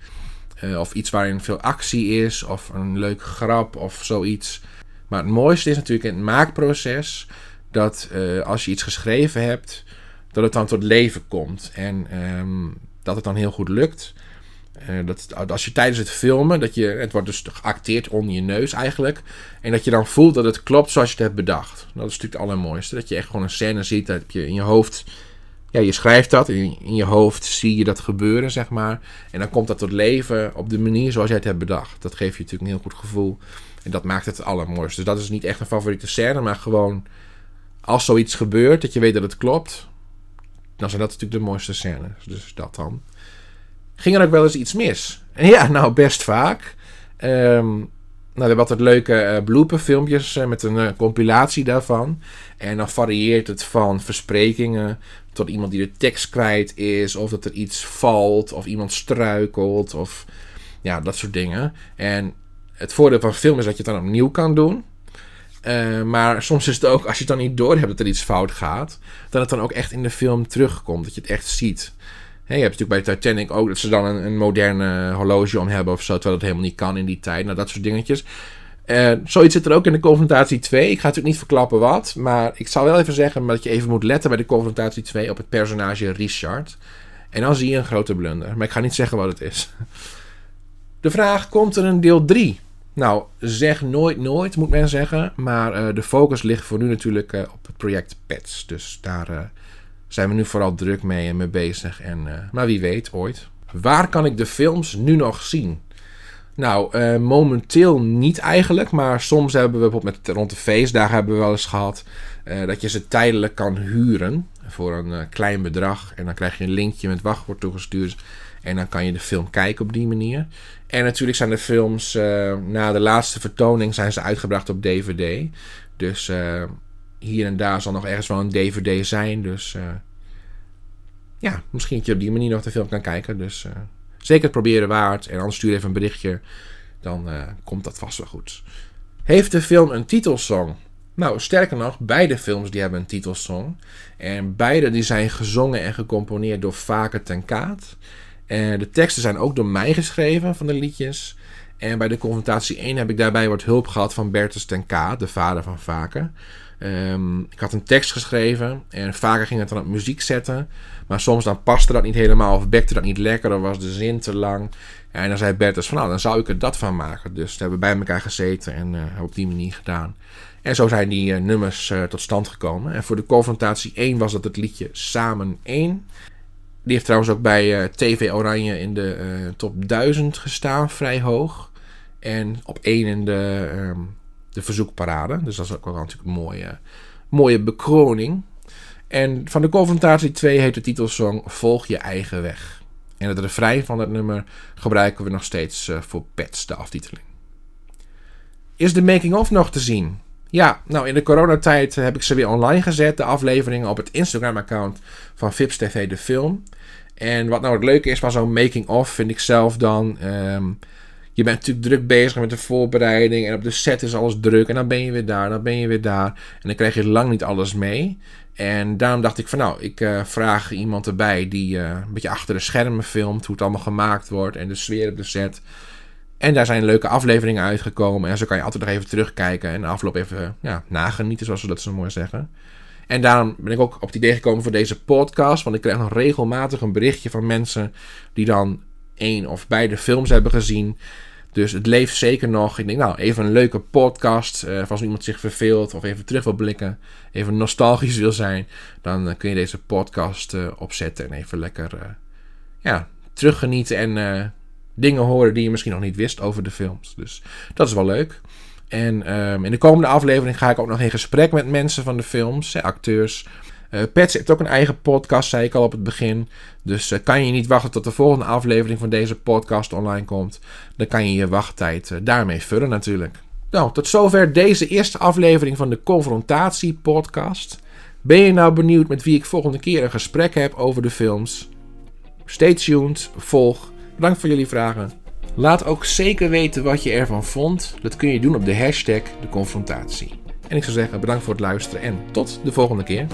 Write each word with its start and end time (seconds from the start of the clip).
Uh, 0.65 0.79
of 0.79 0.93
iets 0.95 1.11
waarin 1.11 1.41
veel 1.41 1.61
actie 1.61 2.25
is, 2.25 2.43
of 2.43 2.69
een 2.69 2.99
leuk 2.99 3.23
grap 3.23 3.77
of 3.77 4.05
zoiets. 4.05 4.61
Maar 5.09 5.23
het 5.23 5.33
mooiste 5.33 5.71
is 5.71 5.77
natuurlijk 5.77 6.09
in 6.09 6.15
het 6.15 6.25
maakproces 6.25 7.27
dat 7.75 8.09
uh, 8.13 8.41
als 8.41 8.65
je 8.65 8.71
iets 8.71 8.83
geschreven 8.83 9.43
hebt, 9.43 9.85
dat 10.33 10.45
het 10.45 10.53
dan 10.53 10.67
tot 10.67 10.83
leven 10.83 11.29
komt. 11.29 11.71
En 11.75 12.19
um, 12.39 12.77
dat 13.03 13.15
het 13.15 13.25
dan 13.25 13.37
heel 13.37 13.51
goed 13.51 13.69
lukt. 13.69 14.13
Uh, 14.91 15.07
dat, 15.07 15.51
als 15.51 15.65
je 15.65 15.73
tijdens 15.73 15.99
het 15.99 16.11
filmen, 16.11 16.61
dat 16.61 16.75
je, 16.75 16.87
het 16.87 17.13
wordt 17.13 17.27
dus 17.27 17.45
geacteerd 17.53 18.09
onder 18.09 18.35
je 18.35 18.41
neus 18.41 18.73
eigenlijk. 18.73 19.23
En 19.61 19.71
dat 19.71 19.85
je 19.85 19.91
dan 19.91 20.07
voelt 20.07 20.35
dat 20.35 20.45
het 20.45 20.63
klopt 20.63 20.91
zoals 20.91 21.09
je 21.09 21.15
het 21.15 21.25
hebt 21.25 21.35
bedacht. 21.35 21.79
Dat 21.79 21.87
is 21.87 21.93
natuurlijk 21.95 22.33
het 22.33 22.43
allermooiste. 22.43 22.95
Dat 22.95 23.09
je 23.09 23.17
echt 23.17 23.27
gewoon 23.27 23.43
een 23.43 23.51
scène 23.51 23.83
ziet, 23.83 24.07
dat 24.07 24.23
je 24.27 24.47
in 24.47 24.55
je 24.55 24.61
hoofd... 24.61 25.05
Ja, 25.71 25.81
je 25.81 25.93
schrijft 25.93 26.31
dat, 26.31 26.49
in, 26.49 26.79
in 26.81 26.95
je 26.95 27.05
hoofd 27.05 27.45
zie 27.45 27.77
je 27.77 27.85
dat 27.85 28.01
gebeuren, 28.01 28.51
zeg 28.51 28.69
maar. 28.69 29.01
En 29.31 29.39
dan 29.39 29.51
komt 29.51 29.67
dat 29.67 29.79
tot 29.79 29.93
leven 29.93 30.55
op 30.55 30.71
de 30.71 30.79
manier 30.79 31.13
zoals 31.13 31.29
jij 31.29 31.37
het 31.37 31.47
hebt 31.47 31.59
bedacht. 31.59 32.03
Dat 32.03 32.15
geeft 32.15 32.37
je 32.37 32.43
natuurlijk 32.43 32.71
een 32.71 32.77
heel 32.77 32.91
goed 32.91 33.01
gevoel. 33.01 33.39
En 33.83 33.91
dat 33.91 34.05
maakt 34.05 34.27
het 34.27 34.37
het 34.37 34.47
allermooiste. 34.47 34.97
Dus 34.97 35.15
dat 35.15 35.23
is 35.23 35.29
niet 35.29 35.45
echt 35.45 35.61
een 35.61 35.67
favoriete 35.67 36.07
scène, 36.07 36.41
maar 36.41 36.57
gewoon 36.57 37.05
als 37.85 38.05
zoiets 38.05 38.35
gebeurt, 38.35 38.83
dat 38.83 38.93
je 38.93 39.01
weet 39.01 39.15
dat 39.15 39.23
het 39.23 39.37
klopt, 39.37 39.89
dan 40.77 40.89
zijn 40.89 41.01
dat 41.01 41.11
natuurlijk 41.11 41.41
de 41.41 41.51
mooiste 41.51 41.75
scènes. 41.75 42.25
Dus 42.27 42.53
dat 42.55 42.75
dan. 42.75 43.03
Ging 43.95 44.17
er 44.17 44.23
ook 44.23 44.31
wel 44.31 44.45
eens 44.45 44.55
iets 44.55 44.73
mis? 44.73 45.23
En 45.33 45.47
ja, 45.55 45.69
nou 45.69 45.93
best 45.93 46.23
vaak. 46.23 46.75
Um, 47.19 47.91
nou, 48.35 48.49
we 48.49 48.55
hebben 48.55 48.59
altijd 48.59 48.81
leuke 48.81 49.43
uh, 50.37 50.47
met 50.47 50.63
een 50.63 50.77
uh, 50.77 50.89
compilatie 50.97 51.65
daarvan. 51.65 52.21
En 52.57 52.77
dan 52.77 52.89
varieert 52.89 53.47
het 53.47 53.63
van 53.63 54.01
versprekingen 54.01 54.99
tot 55.33 55.49
iemand 55.49 55.71
die 55.71 55.81
de 55.81 55.93
tekst 55.93 56.29
kwijt 56.29 56.77
is. 56.77 57.17
Of 57.17 57.31
dat 57.31 57.45
er 57.45 57.53
iets 57.53 57.87
valt. 57.87 58.53
Of 58.53 58.67
iemand 58.67 58.93
struikelt. 58.93 59.95
Of 59.95 60.25
ja, 60.81 61.01
dat 61.01 61.17
soort 61.17 61.33
dingen. 61.33 61.73
En 61.97 62.35
het 62.73 62.93
voordeel 62.93 63.21
van 63.21 63.35
film 63.35 63.59
is 63.59 63.65
dat 63.65 63.77
je 63.77 63.83
het 63.83 63.93
dan 63.93 64.05
opnieuw 64.05 64.31
kan 64.31 64.55
doen. 64.55 64.85
Uh, 65.67 66.03
maar 66.03 66.43
soms 66.43 66.69
is 66.69 66.75
het 66.75 66.85
ook, 66.85 67.05
als 67.05 67.19
je 67.19 67.25
het 67.25 67.29
dan 67.29 67.39
niet 67.39 67.57
door 67.57 67.77
hebt 67.77 67.89
dat 67.89 68.01
er 68.01 68.07
iets 68.07 68.23
fout 68.23 68.51
gaat, 68.51 68.99
dat 69.31 69.41
het 69.41 69.51
dan 69.51 69.61
ook 69.61 69.73
echt 69.73 69.93
in 69.93 70.03
de 70.03 70.11
film 70.11 70.49
terugkomt. 70.49 71.05
Dat 71.05 71.15
je 71.15 71.21
het 71.21 71.31
echt 71.31 71.47
ziet. 71.47 71.93
Je 72.47 72.55
hebt 72.55 72.79
natuurlijk 72.79 73.05
bij 73.05 73.15
Titanic 73.15 73.51
ook 73.51 73.69
dat 73.69 73.79
ze 73.79 73.89
dan 73.89 74.05
een, 74.05 74.25
een 74.25 74.37
moderne 74.37 75.13
horloge 75.13 75.61
om 75.61 75.69
hebben 75.69 75.93
of 75.93 76.03
zo, 76.03 76.15
terwijl 76.15 76.35
dat 76.35 76.43
helemaal 76.43 76.69
niet 76.69 76.75
kan 76.75 76.97
in 76.97 77.07
die 77.07 77.21
tijd. 77.21 77.45
Nou, 77.45 77.57
dat 77.57 77.69
soort 77.69 77.83
dingetjes. 77.83 78.25
Uh, 78.87 79.13
zoiets 79.25 79.55
zit 79.55 79.67
er 79.67 79.73
ook 79.73 79.87
in 79.87 79.93
de 79.93 80.01
confrontatie 80.01 80.59
2. 80.59 80.91
Ik 80.91 81.01
ga 81.01 81.07
natuurlijk 81.07 81.27
niet 81.27 81.39
verklappen 81.39 81.79
wat, 81.79 82.15
maar 82.15 82.53
ik 82.55 82.69
zal 82.69 82.85
wel 82.85 82.99
even 82.99 83.13
zeggen 83.13 83.47
dat 83.47 83.63
je 83.63 83.71
even 83.71 83.89
moet 83.89 84.03
letten 84.03 84.31
bij 84.31 84.39
de 84.39 84.47
confrontatie 84.47 85.03
2 85.03 85.31
op 85.31 85.37
het 85.37 85.49
personage 85.49 86.11
Richard. 86.11 86.77
En 87.31 87.41
dan 87.41 87.55
zie 87.55 87.71
je 87.71 87.77
een 87.77 87.85
grote 87.85 88.15
blunder. 88.15 88.57
Maar 88.57 88.67
ik 88.67 88.73
ga 88.73 88.81
niet 88.81 88.95
zeggen 88.95 89.19
wat 89.19 89.29
het 89.29 89.41
is. 89.41 89.71
De 91.01 91.11
vraag, 91.11 91.49
komt 91.49 91.77
er 91.77 91.85
een 91.85 92.01
deel 92.01 92.25
3? 92.25 92.61
Nou, 92.95 93.25
zeg 93.39 93.83
nooit 93.83 94.19
nooit, 94.19 94.57
moet 94.57 94.71
men 94.71 94.89
zeggen. 94.89 95.33
Maar 95.37 95.73
eh, 95.73 95.95
de 95.95 96.03
focus 96.03 96.43
ligt 96.43 96.65
voor 96.65 96.79
nu 96.79 96.89
natuurlijk 96.89 97.33
eh, 97.33 97.41
op 97.41 97.67
het 97.67 97.77
project 97.77 98.17
Pets. 98.27 98.67
Dus 98.67 98.99
daar 99.01 99.29
eh, 99.29 99.39
zijn 100.09 100.29
we 100.29 100.35
nu 100.35 100.45
vooral 100.45 100.75
druk 100.75 101.03
mee 101.03 101.29
en 101.29 101.37
mee 101.37 101.49
bezig. 101.49 102.01
En, 102.01 102.49
maar 102.53 102.67
wie 102.67 102.81
weet, 102.81 103.13
ooit. 103.13 103.49
Waar 103.73 104.09
kan 104.09 104.25
ik 104.25 104.37
de 104.37 104.47
films 104.47 104.95
nu 104.95 105.17
nog 105.17 105.43
zien? 105.43 105.83
Nou, 106.55 106.99
momenteel 107.19 108.01
niet 108.01 108.39
eigenlijk. 108.39 108.91
Maar 108.91 109.21
soms 109.21 109.53
hebben 109.53 109.73
we 109.73 109.89
bijvoorbeeld 109.89 110.27
met, 110.27 110.37
rond 110.37 110.51
de 110.51 110.57
feestdagen 110.57 111.15
hebben 111.15 111.35
we 111.35 111.41
wel 111.41 111.51
eens 111.51 111.67
gehad... 111.67 112.05
dat 112.67 112.81
je 112.81 112.89
ze 112.89 113.09
tijdelijk 113.09 113.55
kan 113.55 113.77
huren 113.77 114.49
voor 114.67 114.97
een 114.97 115.29
klein 115.29 115.63
bedrag. 115.63 116.13
En 116.17 116.25
dan 116.25 116.35
krijg 116.35 116.59
je 116.59 116.65
een 116.65 116.71
linkje 116.71 117.09
met 117.09 117.23
wachtwoord 117.23 117.61
toegestuurd. 117.61 118.17
En 118.63 118.77
dan 118.77 118.89
kan 118.89 119.05
je 119.05 119.13
de 119.13 119.21
film 119.21 119.51
kijken 119.51 119.85
op 119.85 119.93
die 119.93 120.07
manier. 120.07 120.47
En 120.95 121.05
natuurlijk 121.05 121.39
zijn 121.39 121.51
de 121.51 121.59
films 121.59 122.15
uh, 122.15 122.57
na 122.57 122.93
de 122.93 123.01
laatste 123.01 123.41
vertoning 123.41 123.95
zijn 123.95 124.13
ze 124.13 124.21
uitgebracht 124.21 124.69
op 124.69 124.83
DVD. 124.83 125.49
Dus 125.97 126.29
uh, 126.29 126.65
hier 127.19 127.47
en 127.47 127.57
daar 127.57 127.83
zal 127.83 127.93
nog 127.93 128.07
ergens 128.07 128.27
wel 128.27 128.41
een 128.41 128.51
DVD 128.51 129.07
zijn. 129.07 129.43
Dus 129.43 129.75
uh, 129.77 129.83
ja, 131.39 131.63
misschien 131.71 131.97
dat 131.97 132.07
je 132.07 132.13
op 132.13 132.21
die 132.21 132.31
manier 132.31 132.51
nog 132.51 132.63
de 132.63 132.71
film 132.71 132.89
kan 132.89 133.01
kijken. 133.01 133.39
Dus 133.39 133.67
zeker 134.19 134.43
het 134.43 134.53
proberen 134.53 134.89
waard. 134.89 135.27
En 135.27 135.39
anders 135.39 135.57
stuur 135.57 135.75
even 135.75 135.87
een 135.87 135.93
berichtje. 135.93 136.41
Dan 137.01 137.29
komt 137.65 137.85
dat 137.85 137.99
vast 137.99 138.19
wel 138.19 138.27
goed. 138.27 138.63
Heeft 139.23 139.53
de 139.53 139.63
film 139.63 139.91
een 139.91 140.05
titelsong? 140.05 140.75
Nou, 141.15 141.41
sterker 141.41 141.77
nog, 141.77 141.99
beide 141.99 142.39
films 142.39 142.71
die 142.71 142.81
hebben 142.81 143.01
een 143.01 143.07
titelsong. 143.07 143.77
En 144.17 144.57
beide 144.57 144.91
die 144.91 145.03
zijn 145.03 145.31
gezongen 145.31 145.81
en 145.81 145.95
gecomponeerd 145.95 146.63
door 146.63 146.73
Vaker 146.73 147.23
ten 147.23 147.45
Kaat. 147.45 147.97
En 148.47 148.79
de 148.79 148.91
teksten 148.91 149.23
zijn 149.23 149.39
ook 149.39 149.57
door 149.57 149.67
mij 149.67 149.95
geschreven 149.95 150.55
van 150.55 150.67
de 150.67 150.75
liedjes. 150.75 151.37
En 151.77 151.99
bij 151.99 152.09
de 152.09 152.19
confrontatie 152.19 152.79
1 152.79 152.97
heb 152.97 153.11
ik 153.11 153.17
daarbij 153.17 153.49
wat 153.49 153.63
hulp 153.63 153.87
gehad 153.87 154.15
van 154.15 154.31
Bertus 154.31 154.65
ten 154.65 154.87
K, 154.87 155.19
de 155.19 155.27
vader 155.27 155.63
van 155.63 155.79
Vaker. 155.79 156.31
Um, 156.79 157.41
ik 157.51 157.59
had 157.59 157.73
een 157.73 157.83
tekst 157.83 158.13
geschreven 158.13 158.83
en 158.89 159.15
Vaker 159.15 159.47
ging 159.47 159.61
het 159.61 159.69
dan 159.69 159.79
op 159.79 159.87
muziek 159.87 160.21
zetten. 160.21 160.69
Maar 161.07 161.21
soms 161.21 161.45
dan 161.45 161.63
paste 161.63 161.93
dat 161.93 162.03
niet 162.03 162.15
helemaal 162.15 162.57
of 162.57 162.69
bekte 162.69 162.95
dat 162.95 163.03
niet 163.03 163.19
lekker, 163.19 163.51
dan 163.51 163.61
was 163.61 163.79
de 163.79 163.93
zin 163.93 164.21
te 164.21 164.37
lang. 164.37 164.71
En 165.11 165.29
dan 165.29 165.39
zei 165.39 165.53
Bertus 165.53 165.87
van 165.87 165.97
nou, 165.97 166.09
dan 166.09 166.21
zou 166.21 166.41
ik 166.41 166.49
er 166.49 166.59
dat 166.59 166.77
van 166.77 166.97
maken. 166.97 167.35
Dus 167.35 167.53
we 167.53 167.61
hebben 167.61 167.81
bij 167.81 167.97
elkaar 167.97 168.21
gezeten 168.21 168.75
en 168.75 168.95
uh, 168.95 169.23
op 169.23 169.35
die 169.35 169.47
manier 169.47 169.73
gedaan. 169.73 170.17
En 170.63 170.75
zo 170.75 170.89
zijn 170.89 171.09
die 171.09 171.33
uh, 171.33 171.41
nummers 171.41 171.93
tot 172.09 172.21
stand 172.21 172.49
gekomen. 172.49 172.93
En 172.93 173.03
voor 173.03 173.17
de 173.17 173.27
confrontatie 173.27 173.93
1 173.95 174.19
was 174.19 174.33
dat 174.33 174.45
het 174.45 174.57
liedje 174.57 174.89
Samen 174.93 175.59
1. 175.63 176.05
Die 176.85 176.93
heeft 176.93 177.05
trouwens 177.05 177.31
ook 177.31 177.43
bij 177.43 177.83
uh, 177.83 177.85
TV 177.85 178.33
Oranje 178.33 178.79
in 178.79 178.95
de 178.95 179.41
uh, 179.43 179.49
top 179.57 179.89
1000 179.89 180.39
gestaan, 180.39 180.91
vrij 180.91 181.21
hoog. 181.21 181.73
En 182.19 182.61
op 182.65 182.79
1 182.83 183.07
in 183.07 183.25
de, 183.25 183.71
um, 183.77 184.17
de 184.51 184.63
verzoekparade. 184.63 185.43
Dus 185.43 185.57
dat 185.57 185.67
is 185.67 185.73
ook 185.73 185.85
wel 185.85 185.95
natuurlijk 185.95 186.29
een 186.29 186.43
mooie, 186.43 186.79
mooie 187.29 187.61
bekroning. 187.61 188.43
En 189.09 189.43
van 189.49 189.63
de 189.63 189.69
confrontatie 189.69 190.31
2 190.31 190.59
heet 190.59 190.75
de 190.75 190.81
titelsong 190.81 191.43
Volg 191.45 191.87
je 191.87 191.97
eigen 191.97 192.43
weg. 192.43 192.83
En 193.17 193.29
het 193.29 193.39
refrein 193.39 193.85
van 193.85 193.99
dat 193.99 194.09
nummer 194.09 194.45
gebruiken 194.75 195.25
we 195.25 195.31
nog 195.31 195.45
steeds 195.45 195.89
uh, 195.89 196.01
voor 196.01 196.25
Pets, 196.35 196.67
de 196.67 196.75
aftiteling. 196.75 197.25
Is 198.77 198.93
de 198.93 199.03
making-of 199.03 199.51
nog 199.51 199.71
te 199.71 199.81
zien? 199.81 200.19
Ja, 200.55 200.81
nou 200.87 201.09
in 201.09 201.15
de 201.15 201.23
coronatijd 201.23 201.95
heb 201.95 202.15
ik 202.15 202.23
ze 202.23 202.35
weer 202.35 202.49
online 202.49 202.83
gezet. 202.83 203.17
De 203.17 203.25
afleveringen 203.25 203.89
op 203.89 203.97
het 203.97 204.11
Instagram-account 204.11 204.99
van 205.35 205.53
Vips 205.53 205.77
TV 205.77 206.09
de 206.09 206.17
film. 206.17 206.63
En 207.15 207.49
wat 207.49 207.61
nou 207.61 207.75
het 207.75 207.85
leuke 207.85 208.11
is 208.11 208.19
van 208.19 208.33
zo'n 208.33 208.53
making-of, 208.53 209.09
vind 209.09 209.31
ik 209.31 209.39
zelf 209.39 209.77
dan. 209.77 210.19
Ehm, 210.19 210.65
je 211.33 211.43
bent 211.43 211.57
natuurlijk 211.57 211.87
druk 211.87 212.07
bezig 212.07 212.41
met 212.41 212.51
de 212.51 212.57
voorbereiding. 212.57 213.47
En 213.47 213.55
op 213.55 213.63
de 213.63 213.71
set 213.71 214.03
is 214.03 214.15
alles 214.15 214.37
druk. 214.41 214.69
En 214.69 214.75
dan 214.75 214.89
ben 214.89 215.05
je 215.05 215.13
weer 215.13 215.27
daar, 215.27 215.49
dan 215.49 215.63
ben 215.63 215.79
je 215.79 215.89
weer 215.89 216.01
daar. 216.01 216.27
En 216.27 216.69
dan 216.69 216.75
krijg 216.75 216.95
je 216.95 217.07
lang 217.07 217.31
niet 217.31 217.45
alles 217.45 217.75
mee. 217.75 218.19
En 218.55 218.97
daarom 218.97 219.21
dacht 219.21 219.39
ik 219.39 219.49
van 219.49 219.59
nou, 219.59 219.83
ik 219.83 220.01
uh, 220.01 220.25
vraag 220.25 220.73
iemand 220.73 221.07
erbij 221.07 221.49
die 221.49 221.77
uh, 221.77 221.89
een 221.89 222.13
beetje 222.13 222.31
achter 222.31 222.55
de 222.55 222.61
schermen 222.61 223.05
filmt. 223.05 223.47
Hoe 223.47 223.55
het 223.55 223.65
allemaal 223.65 223.83
gemaakt 223.83 224.29
wordt 224.29 224.57
en 224.57 224.69
de 224.69 224.75
sfeer 224.75 225.11
op 225.11 225.17
de 225.17 225.25
set. 225.25 225.61
En 226.39 226.55
daar 226.55 226.67
zijn 226.67 226.85
leuke 226.85 227.09
afleveringen 227.09 227.63
uitgekomen. 227.63 228.31
En 228.31 228.39
zo 228.39 228.47
kan 228.47 228.57
je 228.57 228.63
altijd 228.63 228.85
nog 228.85 228.93
even 228.93 229.09
terugkijken. 229.09 229.71
En 229.71 229.81
de 229.81 229.87
afloop 229.87 230.17
even 230.17 230.57
ja, 230.61 230.85
nagenieten, 230.89 231.47
zoals 231.47 231.61
ze 231.61 231.67
dat 231.67 231.81
zo 231.81 231.93
mooi 231.93 232.11
zeggen. 232.11 232.51
En 233.07 233.21
daarom 233.21 233.55
ben 233.59 233.73
ik 233.73 233.81
ook 233.81 233.95
op 233.95 234.07
het 234.07 234.15
idee 234.15 234.35
gekomen 234.35 234.63
voor 234.63 234.73
deze 234.73 235.03
podcast. 235.03 235.65
Want 235.65 235.77
ik 235.77 235.83
krijg 235.83 235.99
nog 235.99 236.13
regelmatig 236.13 236.81
een 236.81 236.93
berichtje 236.93 237.31
van 237.31 237.47
mensen 237.47 237.95
die 238.33 238.45
dan 238.45 238.83
één 239.15 239.47
of 239.47 239.67
beide 239.69 239.97
films 239.97 240.31
hebben 240.31 240.53
gezien. 240.53 240.99
Dus 241.53 241.73
het 241.73 241.87
leeft 241.87 242.17
zeker 242.17 242.49
nog. 242.49 242.79
Ik 242.79 242.87
denk, 242.87 242.99
nou, 242.99 243.17
even 243.17 243.45
een 243.45 243.53
leuke 243.53 243.79
podcast. 243.79 244.65
Uh, 244.65 244.91
als 244.91 245.03
iemand 245.03 245.25
zich 245.25 245.41
verveelt 245.41 245.95
of 245.95 246.05
even 246.05 246.25
terug 246.25 246.45
wil 246.45 246.53
blikken. 246.53 246.99
Even 247.33 247.57
nostalgisch 247.57 248.17
wil 248.17 248.33
zijn. 248.33 248.67
Dan 249.01 249.29
uh, 249.29 249.35
kun 249.39 249.49
je 249.49 249.55
deze 249.55 249.79
podcast 249.79 250.55
uh, 250.55 250.67
opzetten. 250.77 251.25
En 251.25 251.33
even 251.33 251.59
lekker 251.59 252.17
ja, 252.81 253.09
teruggenieten. 253.33 253.97
En 253.97 254.53
dingen 254.95 255.23
horen 255.23 255.55
die 255.55 255.63
je 255.63 255.71
misschien 255.71 255.93
nog 255.93 256.01
niet 256.01 256.17
wist 256.17 256.41
over 256.41 256.63
de 256.63 256.71
films. 256.71 257.15
Dus 257.17 257.43
dat 257.75 257.89
is 257.89 257.95
wel 257.95 258.05
leuk. 258.05 258.41
En 258.89 259.35
um, 259.35 259.65
in 259.65 259.71
de 259.71 259.79
komende 259.79 260.07
aflevering 260.07 260.59
ga 260.59 260.71
ik 260.71 260.79
ook 260.79 260.89
nog 260.89 261.01
in 261.01 261.11
gesprek 261.11 261.53
met 261.53 261.67
mensen 261.67 262.05
van 262.05 262.17
de 262.17 262.23
films, 262.23 262.83
acteurs. 262.83 263.47
Uh, 263.91 264.03
heeft 264.13 264.51
ook 264.51 264.61
een 264.61 264.67
eigen 264.67 265.01
podcast, 265.01 265.49
zei 265.49 265.65
ik 265.65 265.75
al 265.75 265.83
op 265.83 265.93
het 265.93 266.03
begin. 266.03 266.49
Dus 266.83 267.11
uh, 267.11 267.19
kan 267.23 267.47
je 267.47 267.53
niet 267.53 267.67
wachten 267.67 267.91
tot 267.91 268.05
de 268.05 268.11
volgende 268.11 268.45
aflevering 268.45 268.99
van 268.99 269.09
deze 269.09 269.35
podcast 269.35 269.93
online 269.93 270.25
komt. 270.25 270.61
Dan 270.97 271.07
kan 271.07 271.29
je 271.29 271.35
je 271.35 271.49
wachttijd 271.49 272.11
uh, 272.11 272.19
daarmee 272.23 272.63
vullen 272.63 272.89
natuurlijk. 272.89 273.37
Nou, 273.71 273.93
tot 273.93 274.09
zover 274.09 274.53
deze 274.53 274.89
eerste 274.89 275.19
aflevering 275.19 275.77
van 275.77 275.91
de 275.91 276.03
Confrontatie 276.03 276.99
podcast. 277.03 277.79
Ben 278.21 278.39
je 278.39 278.53
nou 278.53 278.73
benieuwd 278.73 279.09
met 279.09 279.23
wie 279.23 279.37
ik 279.37 279.45
volgende 279.45 279.79
keer 279.79 280.03
een 280.03 280.11
gesprek 280.11 280.55
heb 280.55 280.75
over 280.75 281.03
de 281.03 281.11
films? 281.11 281.69
Stay 282.45 282.75
tuned, 282.75 283.31
volg 283.37 283.93
Bedankt 284.17 284.41
voor 284.41 284.49
jullie 284.49 284.69
vragen. 284.69 285.11
Laat 285.55 285.85
ook 285.85 286.05
zeker 286.05 286.51
weten 286.51 286.83
wat 286.83 287.03
je 287.03 287.13
ervan 287.13 287.45
vond. 287.45 287.95
Dat 288.03 288.17
kun 288.17 288.29
je 288.29 288.41
doen 288.41 288.55
op 288.55 288.65
de 288.65 288.77
hashtag 288.77 289.23
de 289.41 289.49
confrontatie. 289.51 290.31
En 290.69 290.77
ik 290.77 290.83
zou 290.83 290.97
zeggen 290.97 291.21
bedankt 291.21 291.45
voor 291.45 291.53
het 291.53 291.63
luisteren 291.63 292.03
en 292.03 292.19
tot 292.31 292.61
de 292.65 292.73
volgende 292.73 293.03
keer. 293.03 293.27